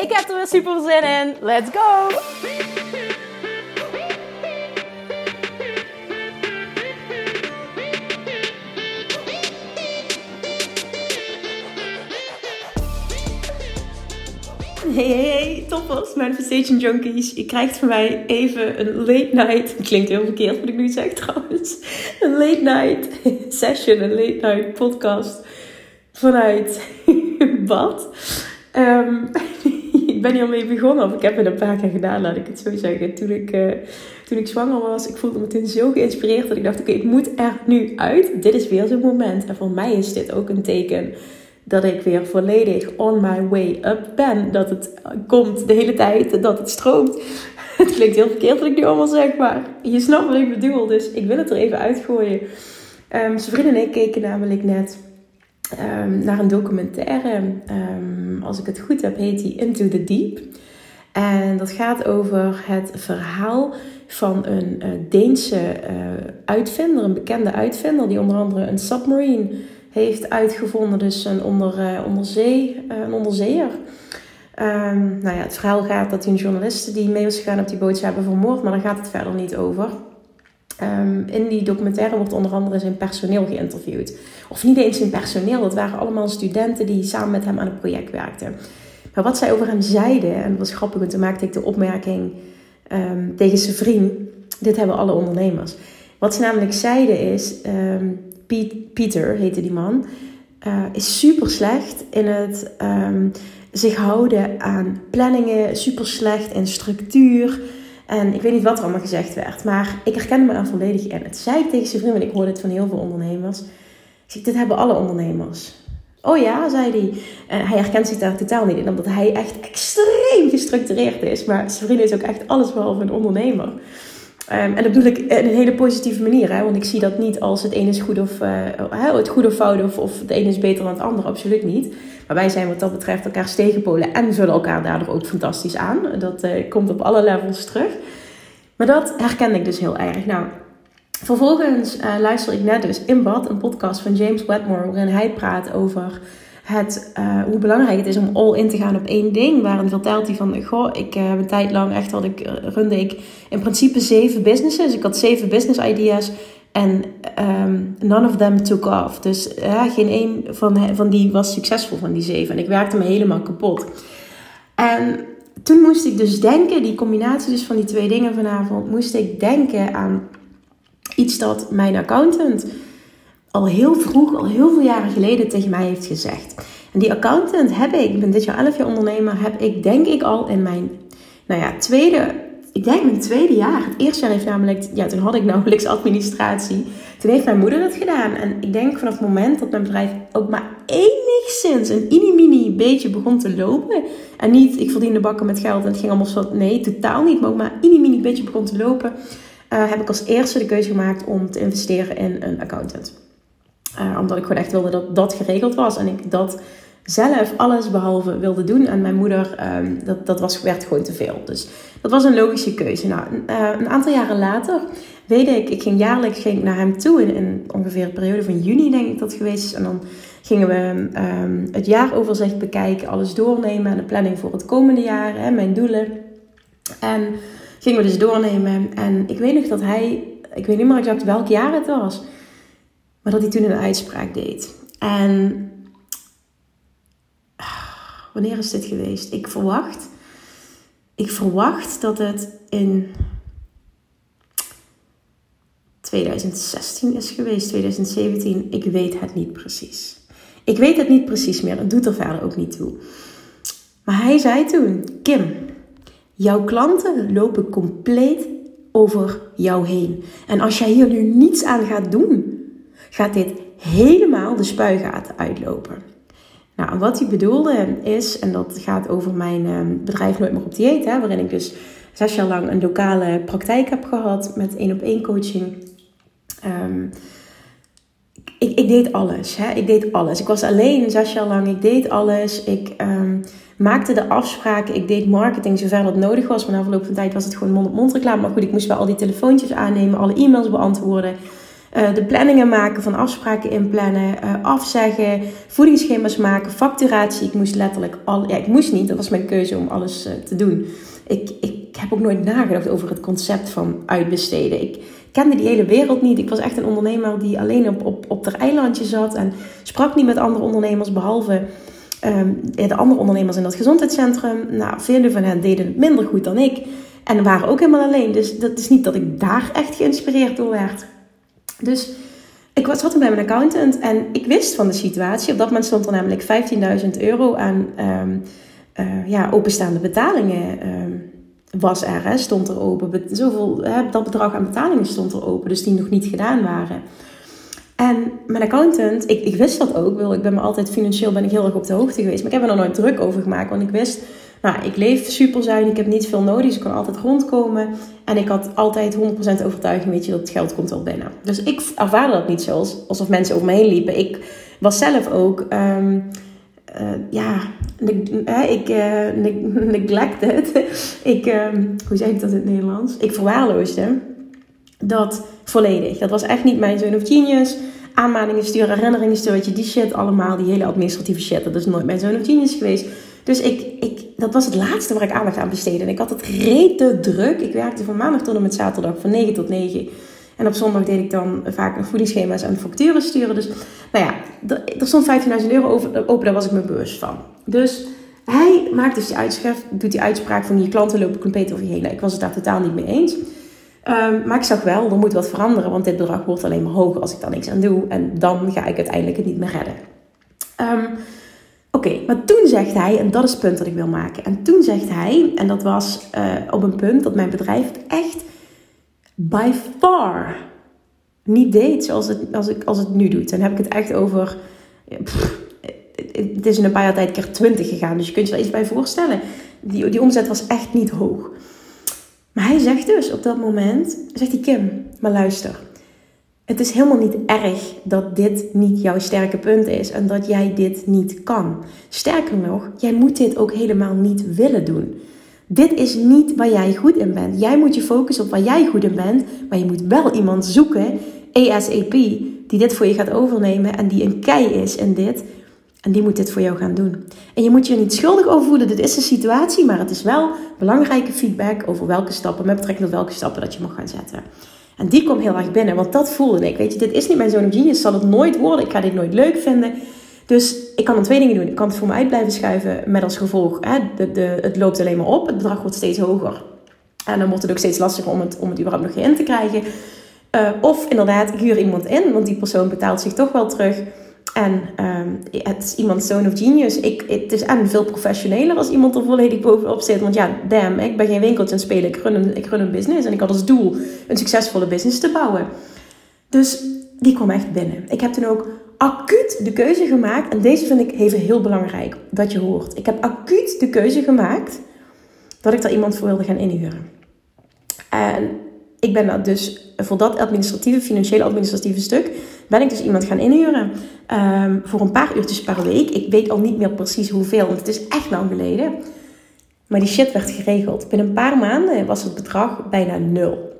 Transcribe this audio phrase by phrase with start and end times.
[0.00, 1.34] Ik heb er weer super zin in.
[1.40, 2.08] Let's go!
[14.94, 17.32] Hey, hey, hey, toppers, Manifestation Junkies.
[17.32, 19.74] Je krijgt van mij even een late night.
[19.82, 21.76] Klinkt heel verkeerd wat ik nu zeg trouwens.
[22.20, 23.08] Een late night
[23.58, 25.46] session, een late night podcast
[26.12, 26.80] vanuit
[27.66, 28.08] bad.
[28.76, 29.30] Um,
[30.20, 32.46] ik ben hier mee begonnen, of ik heb het een paar keer gedaan, laat ik
[32.46, 33.14] het zo zeggen.
[33.14, 33.72] Toen ik, uh,
[34.28, 37.04] toen ik zwanger was, ik voelde me meteen zo geïnspireerd dat ik dacht: oké, het
[37.04, 38.42] moet er nu uit.
[38.42, 39.44] Dit is weer zo'n moment.
[39.44, 41.12] En voor mij is dit ook een teken
[41.64, 44.52] dat ik weer volledig on my way up ben.
[44.52, 44.94] Dat het
[45.26, 47.18] komt de hele tijd, dat het stroomt.
[47.76, 50.86] Het klinkt heel verkeerd wat ik nu allemaal zeg, maar je snapt wat ik bedoel.
[50.86, 52.40] Dus ik wil het er even uitgooien.
[52.40, 54.98] Um, zijn vriend en ik keken namelijk net
[56.02, 57.42] um, naar een documentaire.
[57.70, 60.40] Um, als ik het goed heb, heet die Into the Deep.
[61.12, 63.74] En dat gaat over het verhaal
[64.06, 65.96] van een uh, Deense uh,
[66.44, 69.50] uitvinder, een bekende uitvinder, die onder andere een submarine
[69.90, 70.98] heeft uitgevonden.
[70.98, 73.68] Dus een onder, uh, onderzee, een onderzeeër.
[74.60, 77.78] Um, nou ja, het verhaal gaat dat die journalisten die mee was gegaan op die
[77.78, 79.88] boot hebben vermoord, maar daar gaat het verder niet over.
[80.82, 84.18] Um, in die documentaire wordt onder andere zijn personeel geïnterviewd.
[84.48, 87.80] Of niet eens zijn personeel, dat waren allemaal studenten die samen met hem aan het
[87.80, 88.54] project werkten.
[89.14, 91.62] Maar wat zij over hem zeiden, en dat was grappig, want toen maakte ik de
[91.62, 92.32] opmerking
[92.92, 94.12] um, tegen zijn vriend:
[94.58, 95.74] Dit hebben alle ondernemers.
[96.18, 100.06] Wat ze namelijk zeiden is: um, Piet, Pieter heette die man,
[100.66, 102.70] uh, is super slecht in het
[103.72, 107.60] zich houden aan planningen, super slecht in structuur.
[108.10, 111.06] En ik weet niet wat er allemaal gezegd werd, maar ik herkende me er volledig
[111.06, 111.22] in.
[111.22, 113.62] Het zei tegen zijn vriend, en ik hoorde het van heel veel ondernemers.
[114.32, 115.72] Ik dit hebben alle ondernemers.
[116.22, 117.12] Oh ja, zei hij.
[117.48, 121.44] En hij herkent zich daar totaal niet in, omdat hij echt extreem gestructureerd is.
[121.44, 123.68] Maar zijn vriend is ook echt alles behalve een ondernemer.
[124.52, 126.62] Um, en dat bedoel ik in een hele positieve manier, hè?
[126.62, 129.54] want ik zie dat niet als het een is goed of, uh, het goede of
[129.54, 131.94] fout of, of het een is beter dan het ander, absoluut niet.
[132.26, 135.98] Maar wij zijn wat dat betreft elkaar tegenpolen en vullen elkaar daardoor ook fantastisch aan.
[136.18, 137.92] Dat uh, komt op alle levels terug.
[138.76, 140.26] Maar dat herken ik dus heel erg.
[140.26, 140.46] Nou,
[141.10, 145.30] vervolgens uh, luister ik net dus in bad een podcast van James Wedmore, waarin hij
[145.30, 146.20] praat over
[146.70, 149.62] het, uh, hoe belangrijk het is om all in te gaan op één ding.
[149.62, 153.18] Waarin vertelt hij van, goh, ik heb een tijd lang echt had ik, runde ik
[153.48, 154.94] in principe zeven businesses.
[154.94, 156.30] Ik had zeven business ideas
[156.72, 157.04] en
[157.38, 159.18] um, none of them took off.
[159.18, 162.54] Dus ja, geen één van, van die was succesvol van die zeven.
[162.54, 163.86] En ik werkte me helemaal kapot.
[164.74, 165.20] En
[165.62, 169.40] toen moest ik dus denken, die combinatie dus van die twee dingen vanavond, moest ik
[169.40, 170.22] denken aan
[171.16, 172.66] iets dat mijn accountant
[173.50, 176.54] al heel vroeg, al heel veel jaren geleden tegen mij heeft gezegd.
[176.92, 180.06] En die accountant heb ik, ik ben dit jaar 11 jaar ondernemer, heb ik denk
[180.06, 180.90] ik al in mijn
[181.46, 183.84] nou ja, tweede ik denk mijn tweede jaar.
[183.84, 186.84] Het eerste jaar heeft namelijk, ja, toen had ik nauwelijks administratie.
[187.18, 188.34] Toen heeft mijn moeder dat gedaan.
[188.34, 193.10] En ik denk vanaf het moment dat mijn bedrijf ook maar enigszins een mini-mini beetje
[193.10, 194.02] begon te lopen.
[194.36, 196.48] En niet, ik verdiende bakken met geld en het ging allemaal zo.
[196.52, 197.40] Nee, totaal niet.
[197.40, 199.12] Maar ook maar een mini beetje begon te lopen.
[199.72, 203.29] Uh, heb ik als eerste de keuze gemaakt om te investeren in een accountant.
[203.98, 205.96] Uh, omdat ik gewoon echt wilde dat dat geregeld was.
[205.96, 206.60] En ik dat
[207.04, 208.86] zelf alles behalve wilde doen.
[208.86, 211.42] En mijn moeder, um, dat, dat was, werd gewoon te veel.
[211.44, 211.68] Dus
[212.00, 213.06] dat was een logische keuze.
[213.06, 214.80] Nou, uh, een aantal jaren later
[215.26, 217.22] weet ik, ik ging jaarlijks ging naar hem toe.
[217.22, 219.72] In, in ongeveer de periode van juni denk ik dat geweest is.
[219.72, 220.02] En dan
[220.42, 223.92] gingen we um, het jaaroverzicht bekijken, alles doornemen.
[223.92, 226.08] En de planning voor het komende jaar, hè, mijn doelen.
[227.00, 227.22] En
[227.80, 228.88] gingen we dus doornemen.
[228.94, 230.24] En ik weet nog dat hij,
[230.54, 232.22] ik weet niet meer exact welk jaar het was.
[233.22, 234.74] Maar dat hij toen een uitspraak deed.
[234.98, 235.70] En
[238.32, 239.32] wanneer is dit geweest?
[239.32, 240.08] Ik verwacht,
[241.14, 243.10] ik verwacht dat het in
[246.00, 248.66] 2016 is geweest, 2017.
[248.70, 250.20] Ik weet het niet precies.
[250.64, 251.78] Ik weet het niet precies meer.
[251.78, 252.92] Het doet er verder ook niet toe.
[254.04, 255.54] Maar hij zei toen: Kim,
[256.34, 258.46] jouw klanten lopen compleet
[258.92, 260.22] over jou heen.
[260.46, 262.59] En als jij hier nu niets aan gaat doen,
[263.10, 266.02] gaat dit helemaal de spuigaten uitlopen.
[266.76, 270.74] Nou, wat hij bedoelde is, en dat gaat over mijn uh, bedrijf Nooit meer op
[270.74, 271.74] dieet, hè, waarin ik dus
[272.12, 275.88] zes jaar lang een lokale praktijk heb gehad met één op één coaching.
[276.66, 277.10] Um,
[278.58, 279.56] ik, ik, deed alles.
[279.56, 279.72] Hè?
[279.72, 280.40] Ik deed alles.
[280.40, 281.68] Ik was alleen zes jaar lang.
[281.68, 282.64] Ik deed alles.
[282.64, 283.44] Ik um,
[283.76, 284.94] maakte de afspraken.
[284.94, 286.66] Ik deed marketing zover dat nodig was.
[286.66, 288.40] Maar na verloop van tijd was het gewoon mond-op-mond reclame.
[288.40, 290.18] Maar goed, ik moest wel al die telefoontjes aannemen.
[290.18, 291.34] Alle e-mails beantwoorden.
[291.96, 294.34] Uh, de planningen maken van afspraken inplannen.
[294.44, 295.42] Uh, afzeggen.
[295.66, 296.70] Voedingsschema's maken.
[296.70, 297.46] Facturatie.
[297.46, 298.48] Ik moest letterlijk al...
[298.48, 299.08] Ja, ik moest niet.
[299.08, 300.86] Dat was mijn keuze om alles uh, te doen.
[301.26, 304.82] Ik, ik heb ook nooit nagedacht over het concept van uitbesteden.
[304.82, 304.98] Ik
[305.32, 306.38] kende die hele wereld niet.
[306.38, 309.52] Ik was echt een ondernemer die alleen op, op, op het eilandje zat en
[309.82, 311.62] sprak niet met andere ondernemers, behalve
[312.24, 314.66] um, de andere ondernemers in dat gezondheidscentrum.
[314.70, 316.82] Nou, vele van hen deden het minder goed dan ik
[317.24, 318.32] en waren ook helemaal alleen.
[318.32, 321.06] Dus dat is niet dat ik daar echt geïnspireerd door werd.
[321.82, 322.08] Dus
[322.72, 325.52] ik zat toen bij mijn accountant en ik wist van de situatie.
[325.52, 326.42] Op dat moment stond er namelijk
[327.02, 328.42] 15.000 euro aan um,
[329.00, 330.88] uh, ja, openstaande betalingen.
[330.88, 331.30] Um,
[331.78, 333.22] was er, hè, stond er open.
[333.30, 337.02] Zoveel, hè, dat bedrag aan betalingen stond er open, dus die nog niet gedaan waren.
[337.96, 340.32] En mijn accountant, ik, ik wist dat ook.
[340.32, 342.42] Ik ben me altijd financieel ben ik heel erg op de hoogte geweest.
[342.42, 343.70] Maar ik heb er nooit druk over gemaakt.
[343.70, 344.20] Want ik wist,
[344.62, 345.86] nou, ik leef super zuin.
[345.86, 346.64] Ik heb niet veel nodig.
[346.64, 347.88] Dus ik kan altijd rondkomen.
[348.24, 349.18] En ik had altijd 100%
[349.64, 351.32] overtuiging, weet je, dat het geld komt wel binnen.
[351.42, 354.18] Dus ik ervaarde dat niet zoals alsof mensen over me heen liepen.
[354.18, 354.38] Ik
[354.78, 355.66] was zelf ook...
[355.72, 356.30] Um,
[357.00, 357.60] uh, ja,
[358.68, 359.26] ik uh,
[359.98, 360.84] neglected.
[361.22, 361.66] ik, uh,
[362.08, 363.16] hoe zeg ik dat in het Nederlands?
[363.16, 364.18] Ik verwaarloosde
[364.98, 366.18] dat volledig.
[366.18, 367.76] Dat was echt niet mijn zoon of genius.
[368.14, 370.56] Aanmaningen sturen, herinneringen sturen, je, die shit allemaal.
[370.56, 373.06] Die hele administratieve shit, dat is nooit mijn zoon of genius geweest.
[373.42, 376.02] Dus ik, ik, dat was het laatste waar ik aandacht aan besteedde.
[376.02, 377.60] En ik had het rete druk.
[377.60, 380.08] Ik werkte van maandag tot en met zaterdag van 9 tot 9.
[380.56, 383.54] En op zondag deed ik dan vaak een voedingsschema's en facturen sturen.
[383.54, 383.68] Dus
[384.12, 384.34] nou ja,
[384.68, 385.26] er, stond
[385.62, 387.36] 15.000 euro over, open, daar was ik me bewust van.
[387.64, 388.06] Dus
[388.44, 391.90] hij maakt dus die uitschrift, doet die uitspraak van je klanten lopen compleet over je
[391.90, 392.02] heen.
[392.02, 393.32] Nou, ik was het daar totaal niet mee eens.
[394.04, 396.92] Um, maar ik zag wel, er moet wat veranderen, want dit bedrag wordt alleen maar
[396.92, 398.02] hoger als ik daar niks aan doe.
[398.08, 399.94] En dan ga ik uiteindelijk het niet meer redden.
[400.80, 401.08] Um,
[401.90, 404.44] Oké, maar toen zegt hij, en dat is het punt dat ik wil maken.
[404.44, 408.44] En toen zegt hij, en dat was uh, op een punt dat mijn bedrijf echt
[409.34, 410.56] by far
[411.44, 413.50] niet deed zoals het, als ik, als het nu doet.
[413.50, 414.56] Dan heb ik het echt over.
[416.32, 418.16] het is in een paar jaar tijd keer 20 gegaan.
[418.16, 419.40] Dus je kunt je er iets bij voorstellen.
[419.80, 421.50] Die, die omzet was echt niet hoog.
[422.52, 425.78] Maar hij zegt dus op dat moment: zegt hij, Kim, maar luister.
[426.70, 430.74] Het is helemaal niet erg dat dit niet jouw sterke punt is en dat jij
[430.74, 431.84] dit niet kan.
[432.08, 435.20] Sterker nog, jij moet dit ook helemaal niet willen doen.
[435.66, 437.60] Dit is niet waar jij goed in bent.
[437.60, 439.44] Jij moet je focussen op waar jij goed in bent.
[439.68, 441.18] Maar je moet wel iemand zoeken,
[441.52, 445.44] ASAP, die dit voor je gaat overnemen en die een kei is in dit.
[446.00, 447.24] En die moet dit voor jou gaan doen.
[447.54, 448.88] En je moet je niet schuldig over voelen.
[448.88, 453.08] Dit is een situatie, maar het is wel belangrijke feedback over welke stappen, met betrekking
[453.08, 454.42] tot welke stappen dat je mag gaan zetten.
[455.00, 456.76] En die komt heel erg binnen, want dat voelde ik.
[456.76, 458.84] Weet je, dit is niet mijn zoon genius, zal het nooit worden.
[458.84, 459.92] Ik ga dit nooit leuk vinden.
[460.46, 461.66] Dus ik kan dan twee dingen doen.
[461.66, 464.76] Ik kan het voor me uit blijven schuiven met als gevolg, hè, de, de, het
[464.76, 466.62] loopt alleen maar op, het bedrag wordt steeds hoger.
[467.26, 469.42] En dan wordt het ook steeds lastiger om het, om het überhaupt nog in te
[469.42, 469.82] krijgen.
[470.56, 473.96] Uh, of inderdaad, ik huur iemand in, want die persoon betaalt zich toch wel terug.
[474.64, 477.00] En um, het is iemand zoon of genius.
[477.00, 480.20] Ik, het is en veel professioneler als iemand er volledig bovenop zit.
[480.20, 482.08] Want ja, damn, ik ben geen winkeltje aan het spelen.
[482.08, 483.26] Ik run, een, ik run een business.
[483.26, 483.96] En ik had als doel
[484.28, 485.66] een succesvolle business te bouwen.
[486.48, 486.82] Dus
[487.18, 488.04] die kwam echt binnen.
[488.08, 490.52] Ik heb toen ook acuut de keuze gemaakt.
[490.52, 492.98] En deze vind ik even heel belangrijk dat je hoort.
[492.98, 494.80] Ik heb acuut de keuze gemaakt
[495.60, 497.10] dat ik daar iemand voor wilde gaan inhuren.
[498.10, 498.50] En
[499.00, 502.30] ik ben dat dus voor dat administratieve, financiële administratieve stuk,
[502.66, 503.90] ben ik dus iemand gaan inhuren.
[504.32, 506.10] Um, voor een paar uurtjes per week.
[506.10, 508.92] Ik weet al niet meer precies hoeveel, want het is echt lang geleden.
[509.86, 511.08] Maar die shit werd geregeld.
[511.08, 513.79] Binnen een paar maanden was het bedrag bijna nul.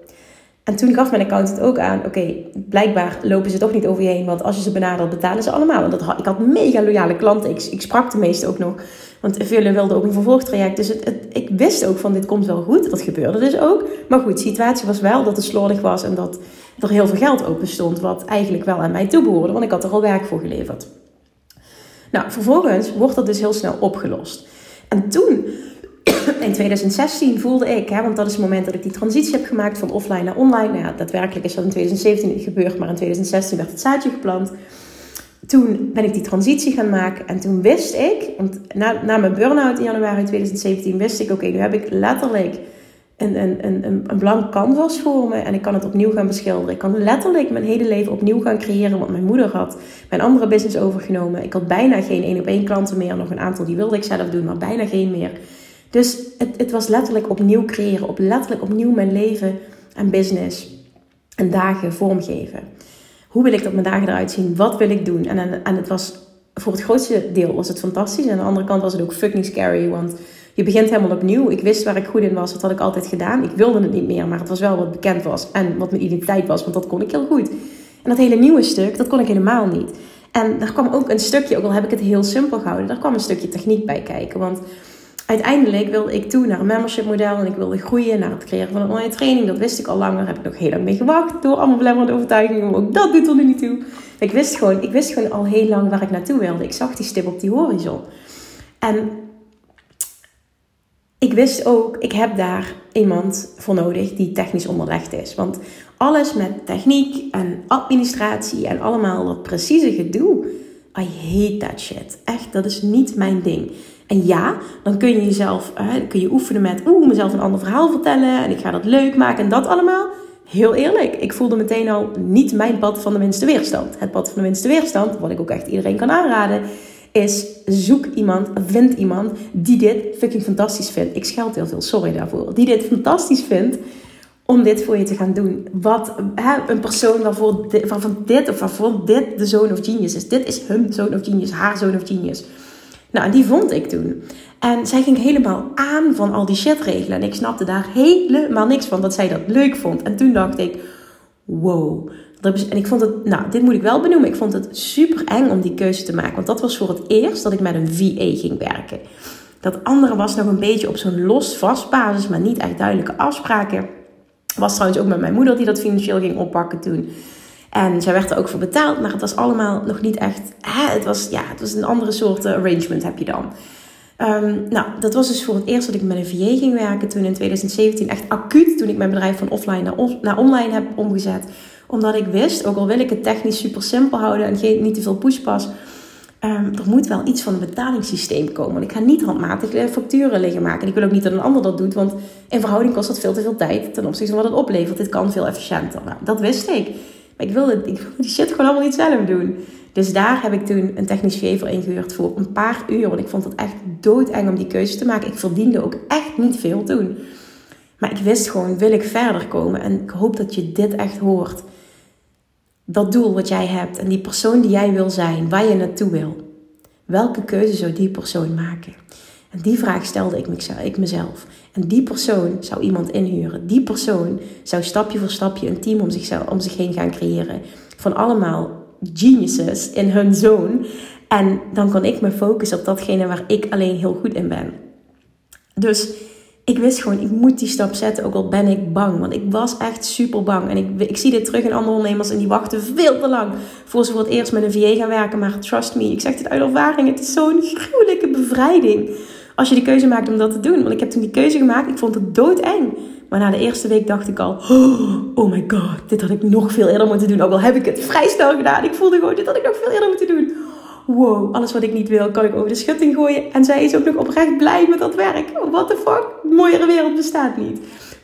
[0.70, 2.34] En toen gaf mijn accountant ook aan, oké,
[2.68, 4.26] blijkbaar lopen ze toch niet over je heen.
[4.26, 5.80] Want als je ze benadert, betalen ze allemaal.
[5.80, 7.50] Want dat, ik had mega loyale klanten.
[7.50, 8.74] Ik, ik sprak de meeste ook nog.
[9.20, 10.76] Want velen wilden ook een vervolgtraject.
[10.76, 12.90] Dus het, ik wist ook van, dit komt wel goed.
[12.90, 13.84] Dat gebeurde dus ook.
[14.08, 16.02] Maar goed, de situatie was wel dat het slordig was.
[16.02, 16.38] En dat
[16.78, 18.00] er heel veel geld open stond.
[18.00, 19.52] Wat eigenlijk wel aan mij toebehoorde.
[19.52, 20.86] Want ik had er al werk voor geleverd.
[22.12, 24.48] Nou, vervolgens wordt dat dus heel snel opgelost.
[24.88, 25.44] En toen
[26.42, 29.44] in 2016 voelde ik, hè, want dat is het moment dat ik die transitie heb
[29.44, 30.68] gemaakt van offline naar online.
[30.68, 34.52] Nou ja, daadwerkelijk is dat in 2017 gebeurd, maar in 2016 werd het zaadje geplant.
[35.46, 39.34] Toen ben ik die transitie gaan maken en toen wist ik, want na, na mijn
[39.34, 42.58] burn-out in januari 2017 wist ik, oké, nu heb ik letterlijk
[43.16, 46.70] een, een, een, een blank canvas voor me en ik kan het opnieuw gaan beschilderen.
[46.70, 49.76] Ik kan letterlijk mijn hele leven opnieuw gaan creëren, want mijn moeder had
[50.08, 51.44] mijn andere business overgenomen.
[51.44, 54.04] Ik had bijna geen één op één klanten meer, nog een aantal die wilde ik
[54.04, 55.30] zelf doen, maar bijna geen meer.
[55.90, 59.58] Dus het, het was letterlijk opnieuw creëren, op letterlijk opnieuw mijn leven
[59.94, 60.68] en business
[61.36, 62.60] en dagen vormgeven.
[63.28, 64.56] Hoe wil ik dat mijn dagen eruit zien?
[64.56, 65.24] Wat wil ik doen?
[65.24, 66.18] En, en het was
[66.54, 68.24] voor het grootste deel was het fantastisch.
[68.24, 70.14] En aan de andere kant was het ook fucking scary, want
[70.54, 71.50] je begint helemaal opnieuw.
[71.50, 73.42] Ik wist waar ik goed in was, dat had ik altijd gedaan.
[73.42, 76.02] Ik wilde het niet meer, maar het was wel wat bekend was en wat mijn
[76.02, 77.48] identiteit was, want dat kon ik heel goed.
[78.02, 79.90] En dat hele nieuwe stuk, dat kon ik helemaal niet.
[80.30, 82.98] En daar kwam ook een stukje, ook al heb ik het heel simpel gehouden, daar
[82.98, 84.40] kwam een stukje techniek bij kijken.
[84.40, 84.58] Want
[85.30, 88.72] uiteindelijk wilde ik toe naar een membership model en ik wilde groeien naar het creëren
[88.72, 89.46] van een online training.
[89.46, 92.12] Dat wist ik al langer, heb ik nog heel lang mee gewacht door allemaal belemmerende
[92.12, 92.70] overtuigingen.
[92.70, 93.78] Maar ook dat doet er nu niet toe.
[94.18, 96.64] Ik wist, gewoon, ik wist gewoon al heel lang waar ik naartoe wilde.
[96.64, 98.00] Ik zag die stip op die horizon.
[98.78, 99.10] En
[101.18, 105.34] ik wist ook, ik heb daar iemand voor nodig die technisch onderlegd is.
[105.34, 105.58] Want
[105.96, 110.46] alles met techniek en administratie en allemaal dat precieze gedoe.
[110.98, 112.18] I hate that shit.
[112.24, 113.70] Echt, dat is niet mijn ding.
[114.10, 115.72] En ja, dan kun je jezelf,
[116.08, 119.16] kun je oefenen met, oeh, mezelf een ander verhaal vertellen en ik ga dat leuk
[119.16, 120.06] maken en dat allemaal.
[120.48, 123.94] Heel eerlijk, ik voelde meteen al niet mijn pad van de minste weerstand.
[123.98, 126.62] Het pad van de minste weerstand, wat ik ook echt iedereen kan aanraden,
[127.12, 131.16] is zoek iemand, vind iemand die dit fucking fantastisch vindt.
[131.16, 132.54] Ik scheld heel veel, sorry daarvoor.
[132.54, 133.78] Die dit fantastisch vindt
[134.44, 135.68] om dit voor je te gaan doen.
[135.72, 140.14] Wat hè, een persoon waarvoor dit, waarvan dit of waarvoor dit de zoon of genius
[140.14, 140.28] is.
[140.28, 142.44] Dit is hun zoon of genius, haar zoon of genius.
[143.10, 144.22] Nou, die vond ik toen.
[144.58, 147.20] En zij ging helemaal aan van al die shit regelen.
[147.20, 150.02] En ik snapte daar helemaal niks van dat zij dat leuk vond.
[150.02, 150.78] En toen dacht ik,
[151.44, 152.10] wow,
[152.42, 154.28] en ik vond het, nou, dit moet ik wel benoemen.
[154.28, 156.34] Ik vond het super eng om die keuze te maken.
[156.34, 158.98] Want dat was voor het eerst dat ik met een VA ging werken.
[159.60, 163.16] Dat andere was nog een beetje op zo'n los vast basis, maar niet echt duidelijke
[163.16, 163.88] afspraken.
[164.56, 167.08] Was trouwens ook met mijn moeder die dat financieel ging oppakken toen.
[167.70, 170.40] En zij werd er ook voor betaald, maar het was allemaal nog niet echt.
[170.60, 173.52] Hè, het, was, ja, het was een andere soort arrangement heb je dan.
[174.18, 177.08] Um, nou, dat was dus voor het eerst dat ik met een VA ging werken.
[177.08, 180.84] Toen in 2017 echt acuut, toen ik mijn bedrijf van offline naar, naar online heb
[180.94, 181.44] omgezet
[181.90, 184.94] omdat ik wist, ook al wil ik het technisch super simpel houden en geen, niet
[184.94, 185.68] te veel pushpas,
[186.44, 188.72] um, er moet wel iets van een betalingssysteem komen.
[188.72, 190.80] Want ik ga niet handmatig facturen liggen maken.
[190.80, 192.14] En ik wil ook niet dat een ander dat doet, want
[192.48, 194.96] in verhouding kost dat veel te veel tijd ten opzichte van wat het oplevert.
[194.96, 196.00] Dit kan veel efficiënter.
[196.04, 196.90] Nou, dat wist ik.
[197.40, 199.56] Ik wilde, ik die shit gewoon allemaal niet zelf doen.
[199.92, 203.08] Dus daar heb ik toen een technisch voor ingehuurd voor een paar uur.
[203.08, 205.28] Want ik vond het echt doodeng om die keuze te maken.
[205.28, 207.16] Ik verdiende ook echt niet veel toen.
[207.98, 209.80] Maar ik wist gewoon, wil ik verder komen?
[209.80, 211.62] En ik hoop dat je dit echt hoort
[212.84, 216.10] dat doel wat jij hebt en die persoon die jij wil zijn, waar je naartoe
[216.10, 216.36] wil.
[217.04, 218.94] Welke keuze zou die persoon maken?
[219.50, 220.38] En die vraag stelde
[220.82, 221.46] ik mezelf.
[221.72, 223.66] En die persoon zou iemand inhuren.
[223.66, 227.60] Die persoon zou stapje voor stapje een team om, zichzelf, om zich heen gaan creëren.
[227.96, 230.86] Van allemaal geniuses in hun zone.
[231.28, 234.72] En dan kan ik me focussen op datgene waar ik alleen heel goed in ben.
[235.74, 236.08] Dus
[236.64, 239.18] ik wist gewoon, ik moet die stap zetten, ook al ben ik bang.
[239.18, 240.70] Want ik was echt super bang.
[240.70, 243.52] En ik, ik zie dit terug in andere ondernemers en die wachten veel te lang
[243.84, 245.38] voor ze voor het eerst met een VA gaan werken.
[245.38, 249.10] Maar trust me, ik zeg dit uit ervaring, het is zo'n gruwelijke bevrijding.
[249.60, 250.82] Als je de keuze maakt om dat te doen.
[250.82, 252.92] Want ik heb toen die keuze gemaakt, ik vond het doodeng.
[253.28, 254.56] Maar na de eerste week dacht ik al,
[255.34, 257.40] oh my god, dit had ik nog veel eerder moeten doen.
[257.40, 258.84] Ook al heb ik het vrij snel gedaan.
[258.84, 260.52] Ik voelde gewoon, dit had ik nog veel eerder moeten doen
[261.14, 263.52] wow, alles wat ik niet wil, kan ik over de schutting gooien.
[263.52, 265.50] En zij is ook nog oprecht blij met dat werk.
[265.70, 266.52] What the fuck?
[266.52, 267.80] mooiere wereld bestaat niet.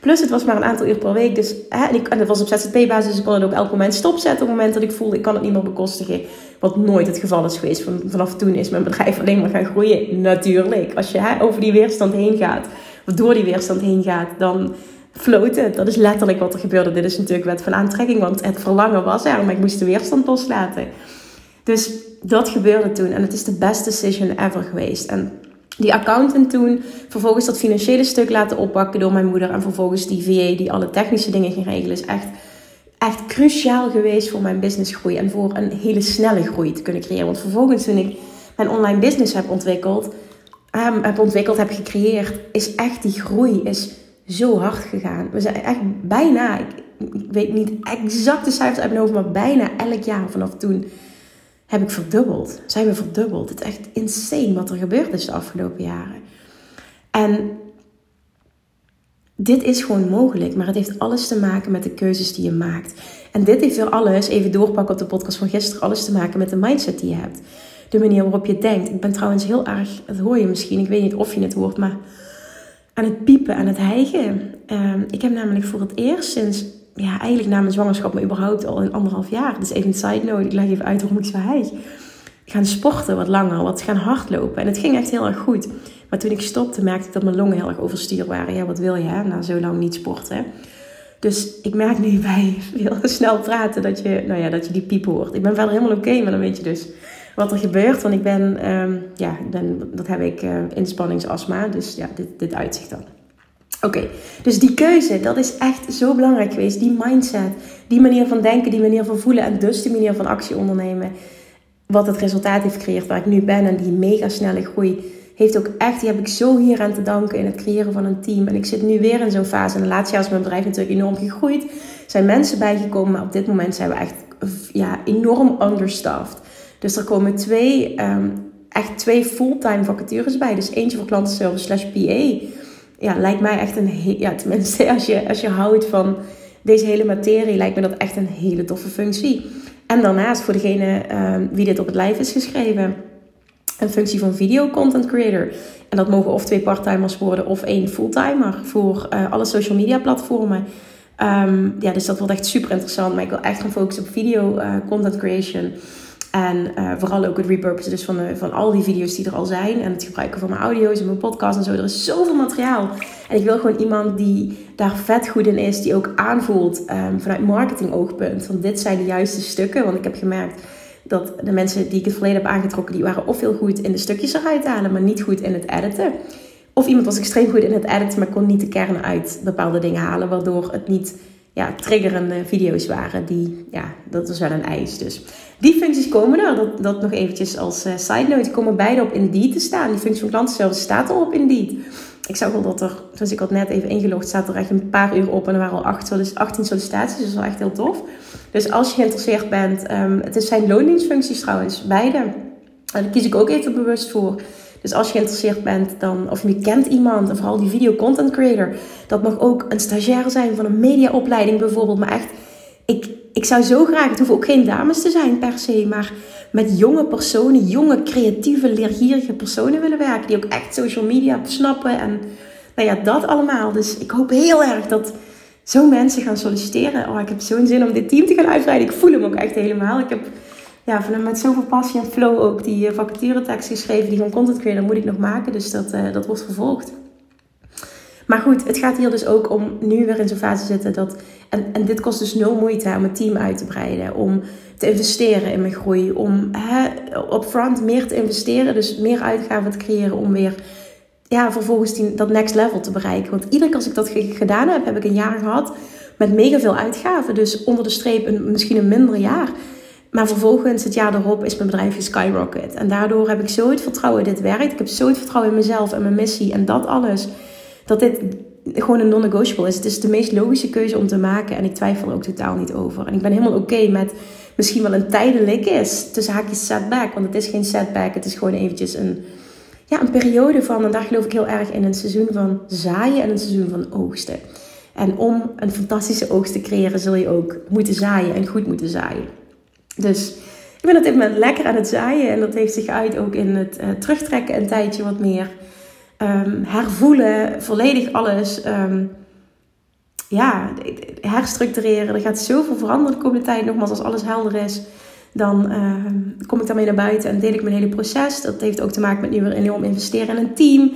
[0.06, 1.34] Plus, het was maar een aantal uur per week.
[1.34, 4.42] Dus, hè, en, dat was op ZZP-basis, dus ik kon het ook elk moment stopzetten.
[4.42, 6.20] Op het moment dat ik voelde, ik kan het niet meer bekostigen.
[6.58, 7.82] Wat nooit het geval is geweest.
[7.82, 10.20] Van, vanaf toen is mijn bedrijf alleen maar gaan groeien.
[10.20, 10.94] Natuurlijk.
[10.94, 12.66] Als je hè, over die weerstand heen gaat,
[13.06, 14.74] of door die weerstand heen gaat, dan
[15.12, 15.74] floot het.
[15.74, 16.92] Dat is letterlijk wat er gebeurde.
[16.92, 19.84] Dit is natuurlijk wet van aantrekking, want het verlangen was er, maar ik moest de
[19.84, 20.86] weerstand loslaten.
[21.62, 21.90] Dus
[22.22, 25.10] dat gebeurde toen en het is de best decision ever geweest.
[25.10, 25.32] En
[25.76, 30.22] die accountant toen, vervolgens dat financiële stuk laten oppakken door mijn moeder en vervolgens die
[30.22, 32.26] VA die alle technische dingen ging regelen, is echt,
[32.98, 37.26] echt cruciaal geweest voor mijn businessgroei en voor een hele snelle groei te kunnen creëren.
[37.26, 38.16] Want vervolgens toen ik
[38.56, 40.14] mijn online business heb ontwikkeld,
[41.02, 43.90] heb ontwikkeld, heb gecreëerd, is echt die groei is
[44.28, 45.28] zo hard gegaan.
[45.32, 46.66] We zijn echt bijna, ik,
[46.98, 50.84] ik weet niet exact de cijfers uit mijn hoofd, maar bijna elk jaar vanaf toen
[51.66, 52.60] heb ik verdubbeld.
[52.66, 53.48] Zijn we verdubbeld.
[53.48, 56.20] Het is echt insane wat er gebeurd is de afgelopen jaren.
[57.10, 57.50] En
[59.36, 62.52] dit is gewoon mogelijk, maar het heeft alles te maken met de keuzes die je
[62.52, 63.00] maakt.
[63.32, 66.38] En dit heeft weer alles, even doorpakken op de podcast van gisteren, alles te maken
[66.38, 67.40] met de mindset die je hebt.
[67.88, 68.88] De manier waarop je denkt.
[68.88, 71.54] Ik ben trouwens heel erg, dat hoor je misschien, ik weet niet of je het
[71.54, 71.96] hoort, maar
[72.94, 74.54] aan het piepen, aan het hijgen.
[74.66, 76.64] Ehm, ik heb namelijk voor het eerst sinds,
[76.96, 79.58] ja, eigenlijk na mijn zwangerschap, maar überhaupt al in anderhalf jaar.
[79.58, 81.68] Dus even een side note, ik leg even uit waarom ik zo hijg.
[82.44, 84.62] Gaan sporten wat langer, wat gaan hardlopen.
[84.62, 85.68] En het ging echt heel erg goed.
[86.10, 88.54] Maar toen ik stopte, merkte ik dat mijn longen heel erg overstuur waren.
[88.54, 89.24] Ja, wat wil je, hè?
[89.24, 90.44] Na zo lang niet sporten.
[91.20, 94.82] Dus ik merk nu bij heel snel praten dat je, nou ja, dat je die
[94.82, 95.34] piep hoort.
[95.34, 96.88] Ik ben verder helemaal oké, maar dan weet je dus
[97.34, 98.02] wat er gebeurt.
[98.02, 99.36] Want ik ben, um, ja,
[99.94, 101.68] dat heb ik uh, inspanningsastma.
[101.68, 103.15] Dus ja, dit, dit uitzicht dan.
[103.86, 104.08] Oké,
[104.42, 106.80] dus die keuze, dat is echt zo belangrijk geweest.
[106.80, 107.50] Die mindset,
[107.86, 111.12] die manier van denken, die manier van voelen en dus die manier van actie ondernemen.
[111.86, 115.58] Wat het resultaat heeft gecreëerd waar ik nu ben en die mega snelle groei heeft
[115.58, 118.20] ook echt, die heb ik zo hier aan te danken in het creëren van een
[118.20, 118.46] team.
[118.46, 119.76] En ik zit nu weer in zo'n fase.
[119.76, 121.62] En de laatste jaar is mijn bedrijf natuurlijk enorm gegroeid.
[121.62, 121.70] Er
[122.06, 124.14] zijn mensen bijgekomen, maar op dit moment zijn we echt
[124.72, 126.38] ja, enorm understaffed.
[126.78, 128.32] Dus er komen twee, um,
[128.68, 130.54] echt twee fulltime vacatures bij.
[130.54, 132.46] Dus eentje voor klantenservice slash PA.
[132.98, 136.16] Ja, lijkt mij echt een, ja, tenminste als je, als je houdt van
[136.62, 139.46] deze hele materie, lijkt me dat echt een hele toffe functie.
[139.86, 142.94] En daarnaast voor degene um, wie dit op het lijf is geschreven
[143.78, 145.48] een functie van video content creator.
[145.88, 149.98] En dat mogen of twee parttimers worden of één fulltimer voor uh, alle social media
[149.98, 150.64] platformen.
[151.22, 153.14] Um, ja, dus dat wordt echt super interessant.
[153.14, 155.72] Maar ik wil echt gaan focussen op video uh, content creation.
[156.36, 159.44] En uh, vooral ook het repurposen dus van, van al die video's die er al
[159.44, 159.80] zijn.
[159.80, 161.72] En het gebruiken van mijn audio's en mijn podcast en zo.
[161.72, 162.88] Er is zoveel materiaal.
[163.28, 165.82] En ik wil gewoon iemand die daar vet goed in is.
[165.82, 168.46] Die ook aanvoelt um, vanuit marketing oogpunt.
[168.46, 169.84] Van dit zijn de juiste stukken.
[169.84, 170.62] Want ik heb gemerkt
[171.02, 173.92] dat de mensen die ik het verleden heb aangetrokken, die waren of heel goed in
[173.92, 176.12] de stukjes eruit halen, maar niet goed in het editen.
[176.72, 179.78] Of iemand was extreem goed in het editen, maar kon niet de kern uit bepaalde
[179.78, 181.16] dingen halen, waardoor het niet
[181.56, 183.24] ja, triggerende video's waren.
[183.24, 184.98] Die, ja, dat was wel een eis.
[184.98, 185.22] Dus
[185.58, 186.54] die functies komen er.
[186.56, 188.42] Dat, dat nog eventjes als uh, side note.
[188.42, 189.90] Die komen beide op Indeed te staan.
[189.90, 191.72] Die functie van klantenservice staat al op Indeed.
[192.26, 194.90] Ik zag wel dat er, zoals ik had net even ingelogd, staat er echt een
[194.90, 195.48] paar uur op.
[195.48, 195.84] En er waren al
[196.34, 197.18] 18 sollicitaties.
[197.18, 198.02] Dus dat is echt heel tof.
[198.50, 202.24] Dus als je geïnteresseerd bent, um, het zijn loondienstfuncties trouwens, beide.
[202.84, 204.40] Daar kies ik ook even bewust voor.
[204.82, 208.30] Dus als je geïnteresseerd bent, dan, of je kent iemand, en vooral die video content
[208.30, 208.74] creator,
[209.06, 211.98] dat mag ook een stagiair zijn van een mediaopleiding bijvoorbeeld.
[211.98, 212.28] Maar echt,
[212.84, 216.12] ik, ik zou zo graag, het hoeven ook geen dames te zijn per se, maar
[216.50, 220.26] met jonge personen, jonge, creatieve, leergierige personen willen werken.
[220.26, 222.20] Die ook echt social media snappen en
[222.76, 223.72] nou ja, dat allemaal.
[223.72, 225.12] Dus ik hoop heel erg dat
[225.62, 227.08] zo mensen gaan solliciteren.
[227.08, 228.88] Oh, ik heb zo'n zin om dit team te gaan uitbreiden.
[228.88, 229.98] Ik voel hem ook echt helemaal.
[229.98, 230.20] Ik heb
[230.86, 234.08] ja, met zoveel passie en flow ook die uh, vacaturetekst geschreven.
[234.08, 235.52] Die van content creator moet ik nog maken.
[235.52, 236.92] Dus dat, uh, dat wordt vervolgd.
[238.26, 241.16] Maar goed, het gaat hier dus ook om nu weer in zo'n fase zitten dat.
[241.48, 244.14] En, en dit kost dus nul moeite om het team uit te breiden.
[244.14, 244.42] Om
[244.78, 246.12] te investeren in mijn groei.
[246.12, 246.88] Om hè,
[247.34, 248.74] upfront meer te investeren.
[248.74, 250.54] Dus meer uitgaven te creëren om weer
[251.28, 253.30] ja, vervolgens die, dat next level te bereiken.
[253.30, 255.72] Want iedere keer als ik dat gedaan heb, heb ik een jaar gehad
[256.18, 257.34] met mega veel uitgaven.
[257.34, 259.48] Dus onder de streep een, misschien een minder jaar.
[260.16, 262.74] Maar vervolgens, het jaar erop, is mijn bedrijf skyrocket.
[262.74, 264.72] En daardoor heb ik zo het vertrouwen in dit werkt.
[264.72, 267.28] Ik heb zo het vertrouwen in mezelf en mijn missie en dat alles.
[267.84, 268.18] Dat dit
[268.74, 269.74] gewoon een non-negotiable is.
[269.74, 271.56] Het is de meest logische keuze om te maken.
[271.56, 273.06] En ik twijfel er ook totaal niet over.
[273.06, 274.12] En ik ben helemaal oké met
[274.54, 276.10] misschien wel een tijdelijk is.
[276.12, 277.14] Tussen haakjes setback.
[277.14, 278.14] Want het is geen setback.
[278.14, 279.24] Het is gewoon eventjes een
[279.84, 283.22] ja, een periode van, en daar geloof ik heel erg in, een seizoen van zaaien
[283.22, 284.38] en een seizoen van oogsten.
[284.94, 288.88] En om een fantastische oogst te creëren, zul je ook moeten zaaien en goed moeten
[288.88, 289.44] zaaien.
[289.96, 290.28] Dus
[290.76, 293.34] ik ben op dit moment lekker aan het zaaien en dat heeft zich uit ook
[293.34, 295.50] in het uh, terugtrekken een tijdje wat meer.
[296.18, 298.66] Um, hervoelen, volledig alles.
[298.66, 299.10] Um,
[300.28, 300.72] ja,
[301.20, 302.14] herstructureren.
[302.14, 303.64] Er gaat zoveel veranderen de komende tijd.
[303.64, 304.82] Nogmaals, als alles helder is
[305.36, 308.42] dan uh, kom ik daarmee naar buiten en deel ik mijn hele proces.
[308.42, 310.92] Dat heeft ook te maken met nu weer enorm investeren in een team.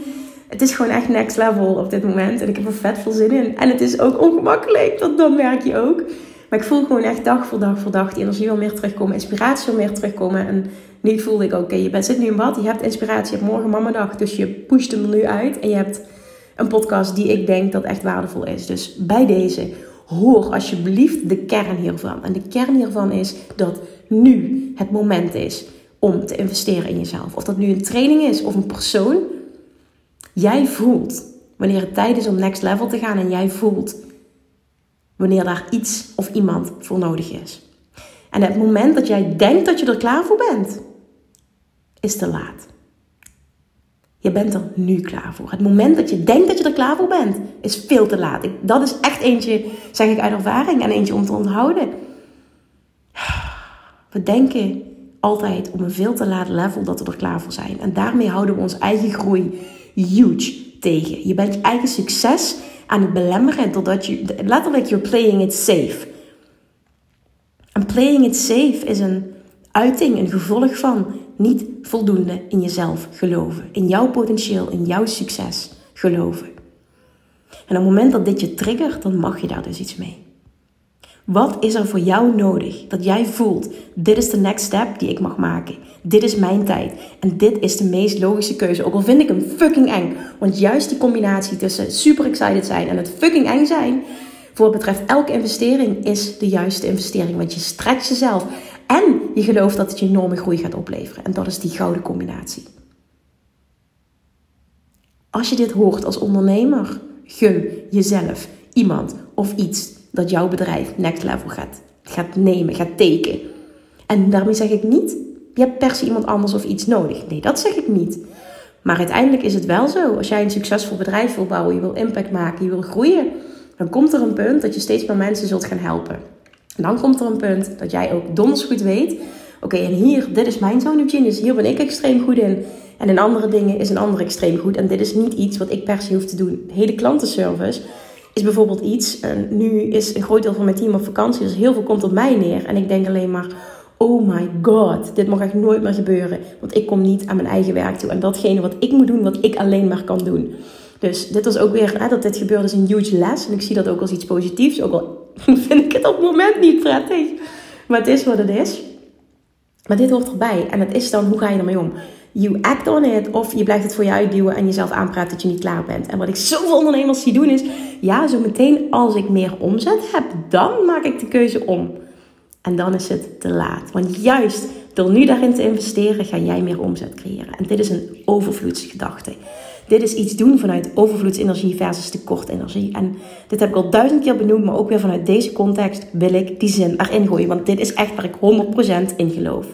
[0.48, 2.40] Het is gewoon echt next level op dit moment.
[2.40, 3.56] En ik heb er vet veel zin in.
[3.56, 6.02] En het is ook ongemakkelijk, dat, dan merk je ook.
[6.50, 9.14] Maar ik voel gewoon echt dag voor dag voor dag die energie wil meer terugkomen.
[9.14, 10.46] Inspiratie wil meer terugkomen.
[10.46, 10.66] En
[11.00, 12.56] nu voelde ik, oké, je bent, zit nu in bad.
[12.56, 13.32] Je hebt inspiratie.
[13.32, 14.16] Je hebt morgen mama dag.
[14.16, 15.58] Dus je pusht hem er nu uit.
[15.58, 16.00] En je hebt
[16.56, 18.66] een podcast die ik denk dat echt waardevol is.
[18.66, 19.68] Dus bij deze,
[20.06, 22.24] hoor alsjeblieft de kern hiervan.
[22.24, 25.64] En de kern hiervan is dat nu het moment is
[25.98, 27.36] om te investeren in jezelf.
[27.36, 29.16] Of dat nu een training is of een persoon.
[30.32, 31.22] Jij voelt
[31.56, 33.94] wanneer het tijd is om next level te gaan en jij voelt
[35.20, 37.62] wanneer daar iets of iemand voor nodig is.
[38.30, 40.80] En het moment dat jij denkt dat je er klaar voor bent,
[42.00, 42.66] is te laat.
[44.18, 45.50] Je bent er nu klaar voor.
[45.50, 48.46] Het moment dat je denkt dat je er klaar voor bent, is veel te laat.
[48.60, 51.88] Dat is echt eentje, zeg ik uit ervaring, en eentje om te onthouden.
[54.10, 54.82] We denken
[55.20, 57.80] altijd op een veel te laat level dat we er klaar voor zijn.
[57.80, 59.60] En daarmee houden we onze eigen groei
[59.94, 61.28] huge tegen.
[61.28, 62.56] Je bent je eigen succes
[62.90, 66.08] aan het belemmeren doordat je letterlijk you're playing it safe.
[67.72, 69.32] En playing it safe is een
[69.70, 75.70] uiting, een gevolg van niet voldoende in jezelf geloven, in jouw potentieel, in jouw succes
[75.92, 76.46] geloven.
[77.50, 80.29] En op het moment dat dit je triggert, dan mag je daar dus iets mee.
[81.30, 85.08] Wat is er voor jou nodig dat jij voelt: dit is de next step die
[85.08, 85.74] ik mag maken.
[86.02, 86.92] Dit is mijn tijd.
[87.20, 88.84] En dit is de meest logische keuze.
[88.84, 90.16] Ook al vind ik hem fucking eng.
[90.38, 94.02] Want juist die combinatie tussen super excited zijn en het fucking eng zijn.
[94.54, 97.36] Voor wat betreft elke investering is de juiste investering.
[97.36, 98.46] Want je strekt jezelf.
[98.86, 101.24] En je gelooft dat het je enorme groei gaat opleveren.
[101.24, 102.64] En dat is die gouden combinatie.
[105.30, 111.22] Als je dit hoort als ondernemer, gun jezelf iemand of iets dat jouw bedrijf next
[111.22, 113.40] level gaat, gaat nemen, gaat tekenen.
[114.06, 115.16] En daarmee zeg ik niet,
[115.54, 117.28] je hebt per se iemand anders of iets nodig.
[117.28, 118.18] Nee, dat zeg ik niet.
[118.82, 120.14] Maar uiteindelijk is het wel zo.
[120.16, 123.26] Als jij een succesvol bedrijf wil bouwen, je wil impact maken, je wil groeien,
[123.76, 126.18] dan komt er een punt dat je steeds meer mensen zult gaan helpen.
[126.76, 129.16] En dan komt er een punt dat jij ook donders goed weet:
[129.60, 132.64] oké, en hier, dit is mijn zone of genius, hier ben ik extreem goed in.
[132.98, 134.76] En in andere dingen is een ander extreem goed.
[134.76, 136.70] En dit is niet iets wat ik per se hoef te doen.
[136.72, 137.80] Hele klantenservice
[138.40, 139.20] is bijvoorbeeld iets.
[139.20, 142.04] En nu is een groot deel van mijn team op vakantie, dus heel veel komt
[142.04, 142.64] op mij neer.
[142.64, 143.46] En ik denk alleen maar:
[143.96, 146.38] oh my god, dit mag echt nooit meer gebeuren.
[146.60, 148.10] Want ik kom niet aan mijn eigen werk toe.
[148.10, 150.54] En datgene wat ik moet doen, wat ik alleen maar kan doen.
[150.98, 153.46] Dus dit was ook weer, dat dit gebeurde, is een huge les.
[153.46, 154.82] En ik zie dat ook als iets positiefs.
[154.82, 155.32] Ook al
[155.68, 157.26] vind ik het op het moment niet prettig.
[157.86, 158.80] Maar het is wat het is.
[159.86, 160.66] Maar dit hoort erbij.
[160.70, 161.92] En het is dan, hoe ga je ermee om?
[162.32, 163.30] You act on it.
[163.30, 166.06] Of je blijft het voor je uitduwen en jezelf aanpraten dat je niet klaar bent.
[166.06, 167.62] En wat ik zoveel ondernemers zie doen is...
[168.00, 171.90] Ja, zo meteen als ik meer omzet heb, dan maak ik de keuze om.
[172.62, 173.92] En dan is het te laat.
[173.92, 177.54] Want juist door nu daarin te investeren, ga jij meer omzet creëren.
[177.58, 179.32] En dit is een overvloedsgedachte.
[179.88, 182.92] Dit is iets doen vanuit overvloedsenergie versus tekortenergie.
[182.92, 183.16] En
[183.48, 186.60] dit heb ik al duizend keer benoemd, maar ook weer vanuit deze context wil ik
[186.60, 187.48] die zin erin gooien.
[187.48, 188.34] Want dit is echt waar ik
[189.12, 189.66] 100% in geloof.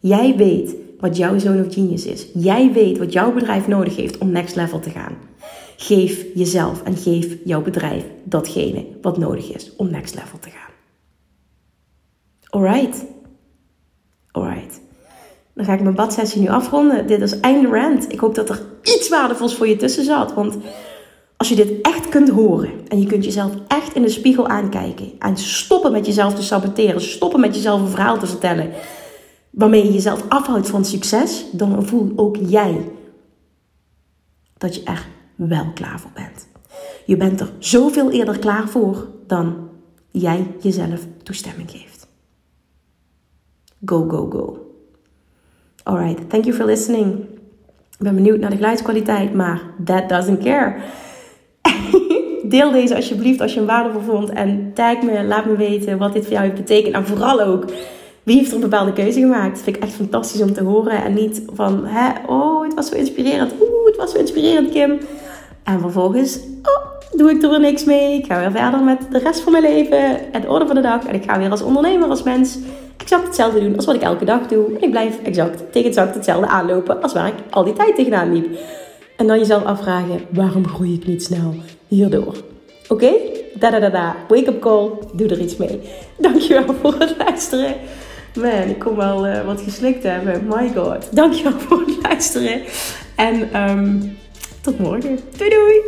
[0.00, 2.26] Jij weet wat jouw zone of genius is.
[2.34, 5.16] Jij weet wat jouw bedrijf nodig heeft om next level te gaan.
[5.76, 10.70] Geef jezelf en geef jouw bedrijf datgene wat nodig is om next level te gaan.
[12.48, 13.04] Alright.
[14.30, 14.80] Alright.
[15.54, 17.06] Dan ga ik mijn badsessie nu afronden.
[17.06, 18.12] Dit is einde rant.
[18.12, 20.34] Ik hoop dat er iets waardevols voor je tussen zat.
[20.34, 20.56] Want
[21.36, 25.12] als je dit echt kunt horen en je kunt jezelf echt in de spiegel aankijken
[25.18, 28.70] en stoppen met jezelf te saboteren, stoppen met jezelf een verhaal te vertellen
[29.50, 32.90] waarmee je jezelf afhoudt van succes, dan voel ook jij
[34.58, 36.48] dat je er wel klaar voor bent.
[37.06, 39.68] Je bent er zoveel eerder klaar voor dan
[40.10, 42.08] jij jezelf toestemming geeft.
[43.84, 44.72] Go, go, go.
[45.82, 47.18] Alright, thank you for listening.
[47.98, 50.76] Ik ben benieuwd naar de geluidskwaliteit, maar that doesn't care.
[52.44, 54.30] Deel deze alsjeblieft als je hem waardevol vond.
[54.30, 56.94] En tag me, laat me weten wat dit voor jou heeft betekend.
[56.94, 57.64] En vooral ook,
[58.28, 59.54] wie heeft er een bepaalde keuze gemaakt?
[59.54, 61.04] Dat vind ik echt fantastisch om te horen.
[61.04, 63.52] En niet van, hè, oh, het was zo inspirerend.
[63.60, 64.98] Oeh, het was zo inspirerend, Kim.
[65.64, 68.18] En vervolgens, oh, doe ik er weer niks mee.
[68.18, 70.18] Ik ga weer verder met de rest van mijn leven.
[70.32, 71.04] Het orde van de dag.
[71.04, 72.58] En ik ga weer als ondernemer, als mens
[72.96, 74.66] exact hetzelfde doen als wat ik elke dag doe.
[74.66, 78.32] En ik blijf exact tegen exact hetzelfde aanlopen als waar ik al die tijd tegenaan
[78.32, 78.58] liep.
[79.16, 81.54] En dan jezelf afvragen, waarom groei ik niet snel
[81.86, 82.34] hierdoor?
[82.88, 83.12] Oké?
[83.54, 84.16] Da da da da.
[84.28, 84.90] Wake up call.
[85.12, 85.80] Doe er iets mee.
[86.18, 87.74] Dankjewel voor het luisteren.
[88.40, 90.46] Man, ik kom wel uh, wat geslikt hebben.
[90.46, 91.16] My god.
[91.16, 92.62] Dankjewel voor het luisteren.
[93.16, 94.18] En um,
[94.60, 95.18] tot morgen.
[95.36, 95.80] Doei doei.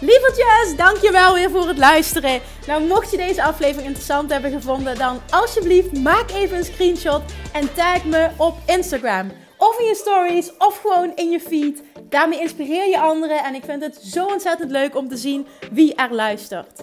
[0.00, 2.40] Lievertjes, dankjewel weer voor het luisteren.
[2.66, 7.74] Nou, mocht je deze aflevering interessant hebben gevonden, dan alsjeblieft maak even een screenshot en
[7.74, 9.30] tag me op Instagram.
[9.58, 11.82] Of in je stories, of gewoon in je feed.
[12.08, 15.94] Daarmee inspireer je anderen en ik vind het zo ontzettend leuk om te zien wie
[15.94, 16.82] er luistert.